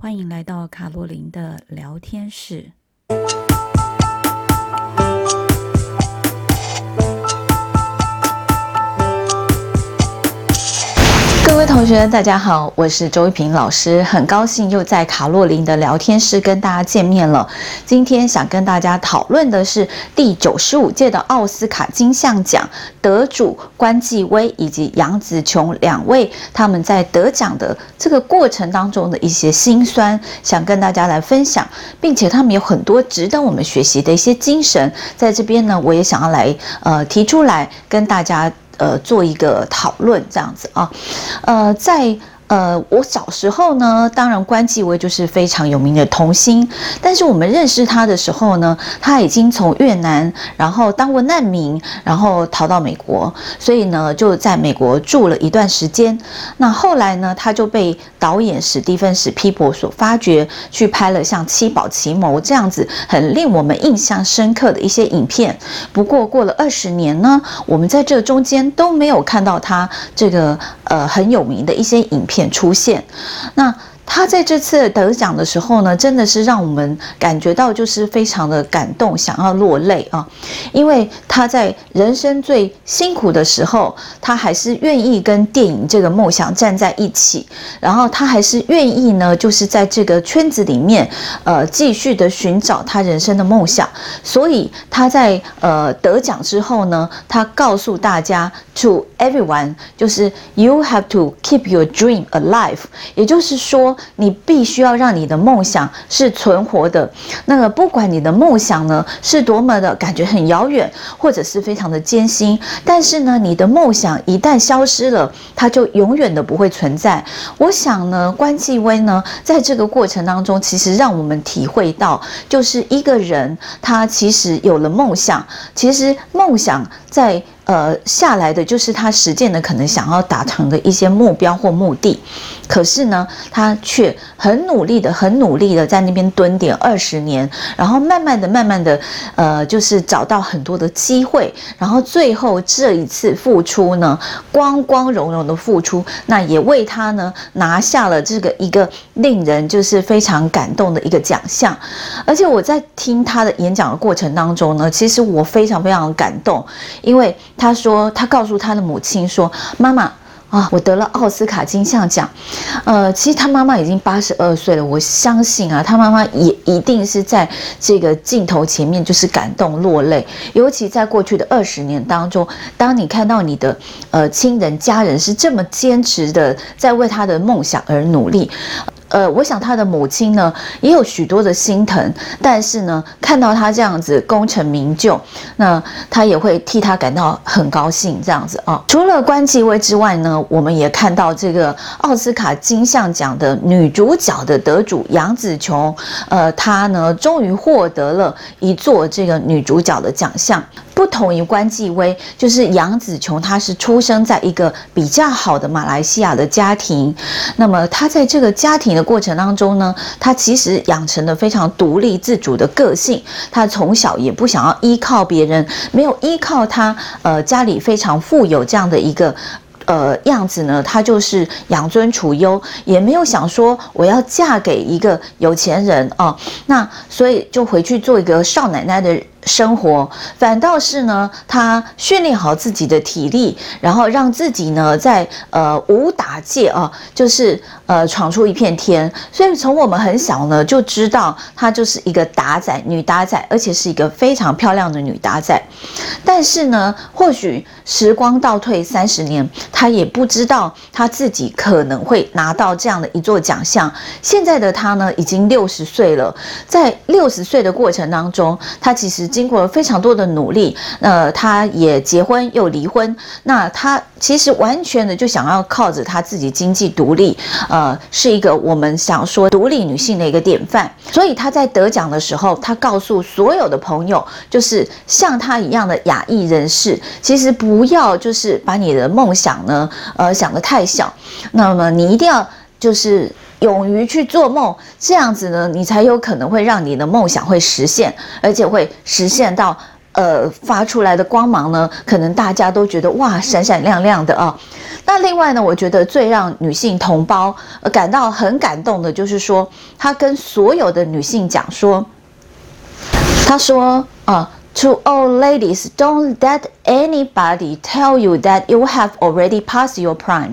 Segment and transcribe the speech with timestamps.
[0.00, 2.72] 欢迎来到卡洛琳的聊天室。
[11.70, 17.48] 同学，大家好，我是周一平老师，很高兴又在卡洛琳的聊天室跟大家见面了。
[17.86, 22.68] 今天想跟大家讨论的是第九十五届的奥斯卡金像奖
[23.00, 31.64] 得主关继威以及杨紫琼两位，他们在得奖的这个过程当中的一些辛酸，想跟大家来分享，
[32.00, 38.52] 并且他们有很多值得我们学习的一些精神，在这边呢，我也想要来呃提出来跟大家。
[38.80, 40.90] 呃，做一个讨论这样子啊，
[41.42, 42.18] 呃，在。
[42.50, 46.68] 呃，我小时候呢，当然关继威就是非常有名的童星，
[47.00, 56.18] 但是我们认识他的时候呢，他已经从越南，然后当过难民，然后逃到美国，所以呢就在美国住了一段时间。
[56.56, 65.56] 那后来呢，他就被导演史蒂芬史匹柏所发掘，去拍了像《七宝奇谋》这样子很令我们印象深刻的一些影片。
[65.92, 72.39] 不过过了二十年呢，我们在这中间都没有看到他这个呃很有名的一些影片。
[72.48, 73.04] 出现，
[73.56, 73.74] 那。
[74.12, 80.26] 他在这次得奖的时候呢，真的是让我们感觉到就是非常的感动，想要落泪啊！
[80.72, 87.46] 因为他在人生最辛苦的时候，他还是愿意跟电影这个梦想站在一起，
[87.78, 91.08] 然后他还是愿意呢，就是在这个圈子里面，
[91.44, 93.88] 呃，继续的寻找他人生的梦想。
[94.24, 102.80] 所以他在呃得奖之后呢，他告诉大家，to everyone，就是 you have to keep your dream alive，
[103.14, 103.96] 也就是说。
[104.16, 107.10] 你必须要让你的梦想是存活的。
[107.46, 117.24] 那个不管你的梦想呢是多么的感觉很遥远，或者是非常的艰辛，但是呢，你的梦想一旦消失了，它就永远的不会存在。
[117.58, 127.42] 我想呢，关继威呢，在这个过程当中，其实让我们体会到，就是一个人他其实有了梦想，其实梦想在。
[127.70, 132.18] 呃，下来的就是他实践的可能想要达成的一些目标或目的，
[132.66, 138.98] 可是呢，他却很努力的、很努力的在那边蹲点二十年，然后慢慢的、慢慢的，
[139.36, 144.18] 呃，就是找到很多的机会，然后最后这一次付出呢，
[144.50, 151.78] 光光荣荣的付出，那也为他呢拿下了这个一个令人就是非常感动的一个奖项，
[152.26, 156.66] 而且我在听他的演讲的过程当中呢，其实我非常非常感动，
[157.02, 157.32] 因为。
[157.60, 160.10] 他说：“他告诉他的母亲说，妈妈
[160.48, 162.26] 啊，我得了奥斯卡金像奖。
[162.84, 167.46] 呃，其实他妈妈已经八十二岁了，我相信啊，他妈妈也一定是在
[167.78, 170.26] 这个镜头前面就是感动落泪。
[170.54, 173.76] 尤其在过去的二十年当中，当你看到你的
[174.10, 178.50] 呃亲人家人是这么坚持的在为他的梦想而努力。”，
[179.10, 185.20] 呃我想他的母亲呢也有许多的心疼，但是呢，看到他这样子功成名就，
[185.56, 188.82] 那他也会替他感到很高兴这样子啊。
[188.88, 195.94] 除了关继威之外呢，我们也看到这个奥斯卡金像奖的女主角的得主杨紫琼，
[196.28, 200.62] 呃，她呢终于获得了一座这个女主角的奖项。
[201.00, 207.14] 不同于关继威，就是杨紫琼，她是出生在一个比较好的马来西亚的家庭。
[207.56, 213.22] 那么她在这个家庭的过程当中呢，她其实养成了非常独立自主的个性。
[213.50, 219.34] 她从小也不想要依靠别人，没有依靠她，呃，家里非常富有这样的一个。
[219.86, 226.36] 呃，样子呢，她就是养尊处优，也没有想说我要嫁给一个有钱人啊。
[226.66, 239.12] 那所以就回去做一个少奶奶的生活，反倒是呢，她训练好自己的体力，然后让自己呢在呃武打界啊，就是呃闯出一片天。
[239.32, 245.60] 所以从我们很小呢就知道她就是一个打仔，女打仔，而且是一个非常漂亮的女打仔。
[246.24, 249.48] 但是呢，或许时光倒退三十年。
[249.72, 253.92] 他也不知道他自己可能会拿到这样的一座奖项。
[254.22, 256.32] 现在的他呢，已经六十岁了。
[256.68, 260.76] 在六十岁的过程当中，他其实经过了非常多的努力。
[261.00, 263.16] 呃，他也结婚又离婚。
[263.42, 267.36] 那他其实完全的就想要靠着他自己经济独立，
[267.68, 270.90] 呃，是一个我们想说独立女性的一个典范。
[271.10, 279.64] 所以他在得奖的时候，他告诉所有的朋友，就是像他一样的亚裔人士，其实不不要就是把你的梦想。
[279.64, 281.10] 呢，呃，想得太小，
[281.52, 282.46] 那么你一定要
[282.78, 283.30] 就是
[283.60, 289.74] 勇于去做梦，这样子呢，你才有可能会让你的梦想会实现，而且会实现到
[290.12, 294.54] 呃发出来的光芒呢，可能大家都觉得哇，闪闪亮亮的啊。
[295.06, 297.54] 那另外呢，我觉得最让女性同胞
[297.90, 299.66] 感到很感动的，就是说，
[299.96, 302.04] 她跟所有的女性讲说，
[303.46, 304.50] 她说啊。
[304.72, 310.50] To all ladies, don't let anybody tell you that you have already passed your prime。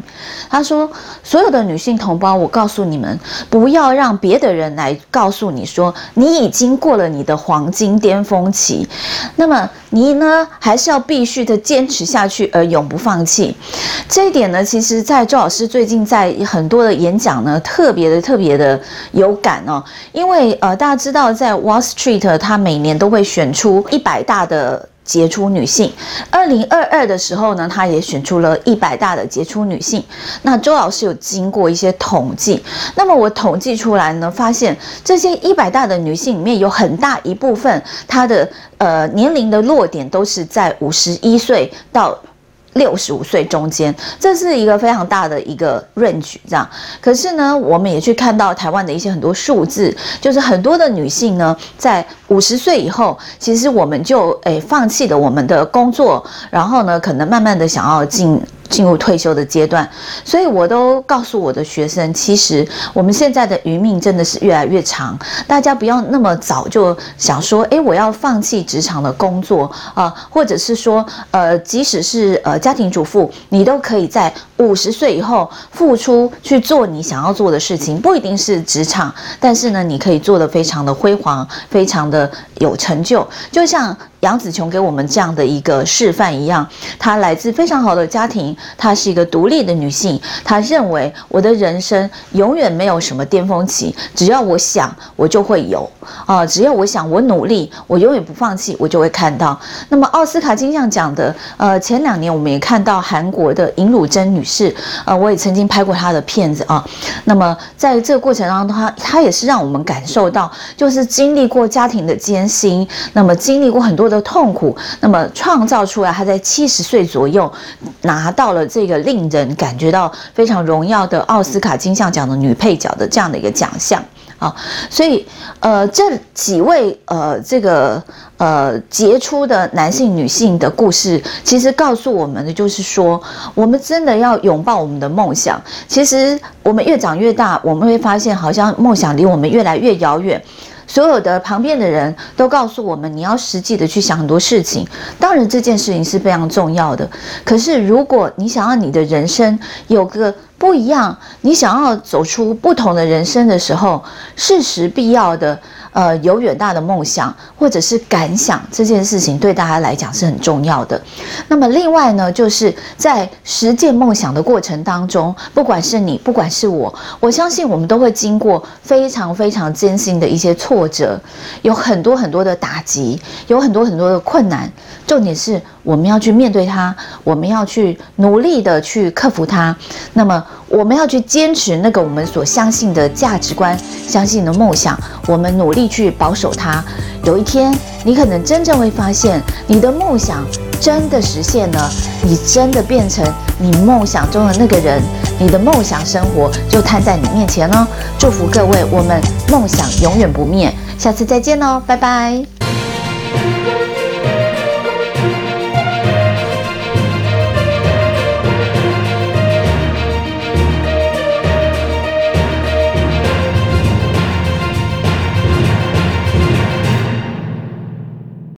[0.50, 0.90] 他说，
[1.24, 3.20] 所有的女性同胞，我告诉你们，
[3.50, 8.88] 不要让别的人来告诉你说你已经过了你的黄金巅峰期。
[9.36, 13.56] 那么你呢，还是要必须的坚持下去，而永不放弃。
[14.08, 18.80] 这一点呢，其实，在周老师最近在很多的演讲呢，特别的特别的
[19.12, 19.84] 有感哦。
[20.12, 25.92] 因为呃，大家知道，在 Wall Street，他每年都会选出一百大的杰出女性，
[26.30, 30.04] 二零二二的时候呢，她也选出了一百大的杰出女性。
[30.44, 32.62] 那周老师有经过一些统计，
[32.96, 42.16] 那么我统计出来呢，发现这些一百大的女性里面有很大一部分，她的呃年龄的落点都是在五十一岁到。
[42.78, 46.68] 六十五岁中间，这是一个非常大的一个 range，这样。
[47.02, 58.42] 可是呢，我们也去看到台湾的一些很多数字，就是很多的女性呢，在五十岁以后，其实我们就诶放弃了我们的工作，然后呢，可能慢慢的想要进。
[58.70, 59.90] 进入退休的阶段，
[60.24, 65.18] 所以我都告诉我的学生，其实我们现在的余命真的是越来越长，
[65.48, 69.72] 大家不要那么早就想说，诶，我要放弃职场的工作。
[69.94, 82.30] 啊、或者是说，呃，即使是呃家庭主妇，你都可以在五十岁以后付出去做你想要做的事情，不一定是职场，但是呢，你可以做得非常的辉煌，非常的
[82.60, 83.96] 有成就，就像。
[84.22, 86.68] 杨紫琼给我们这样的一个示范一样，
[86.98, 90.20] 她来自非常好的家庭，她是一个独立的女性。
[90.44, 95.88] 她认为我的人生永远没有什么巅峰期，只要我想，我就会有
[96.26, 96.44] 啊！
[96.44, 99.60] 只要我想，我努力，我永远不放弃，我就会看到。
[99.90, 104.76] 那么奥斯卡金像奖的，呃，前两年我们也看到韩国的尹汝贞女士，
[105.06, 106.84] 呃，我也曾经拍过她的片子啊。
[107.26, 114.07] 那么在这个过程当中，她她也是让我们感受到，就是经历过家庭的艰辛，那么经历过很多。
[114.10, 117.52] 的痛苦，那么创造出来，他在七十岁左右
[118.02, 124.04] 拿到了这个令人感觉到非常荣耀的奥斯卡金像奖的女配角的这样的一个奖项
[124.40, 124.56] 啊，
[124.90, 125.26] 所以
[125.60, 128.02] 呃，这几位呃这个
[128.38, 133.20] 呃杰出的男性、女性的故事，其实告诉我们的就是说，
[133.56, 135.60] 我们真的要拥抱我们的梦想。
[135.88, 140.40] 其实我们越长越大，我们会发现，好像梦想离我们越来越遥远。
[140.88, 144.88] 所有的旁边的人都告诉我们，你要实际的去想很多事情。
[145.20, 147.08] 当然，这件事情是非常重要的。
[147.44, 154.04] 可是，如果你想要你的人生有个不一样，你想要走出不同的人生的时候，
[154.36, 155.58] 是时必要的。
[155.94, 161.02] 呃，有远大的梦想或者是感想，这件事情对大家来讲是很重要的。
[161.48, 171.20] 那么另外呢，就是在实践梦想的过程当中，不管是你，不管是我，我相信我们都会经过非常非常艰辛的一些挫折，
[171.64, 174.72] 有很多很多的打击，有很多很多的困难。
[175.08, 179.76] 重点是我们要去面对它，我们要去努力的去克服它。
[180.14, 183.78] 那么我们要去坚持那个我们所相信的价值观，
[184.08, 184.98] 相信的梦想，
[185.28, 186.84] 我们努力去保守它。
[187.24, 187.74] 有一天，
[188.04, 190.46] 你可能真正会发现，你的梦想
[190.80, 191.90] 真的实现了，
[192.24, 193.26] 你真的变成
[193.60, 195.02] 你梦想中的那个人，
[195.40, 197.88] 你的梦想生活就摊在你面前了。
[198.18, 200.74] 祝福各位，我们梦想永远不灭。
[200.98, 202.57] 下次再见喽，拜拜。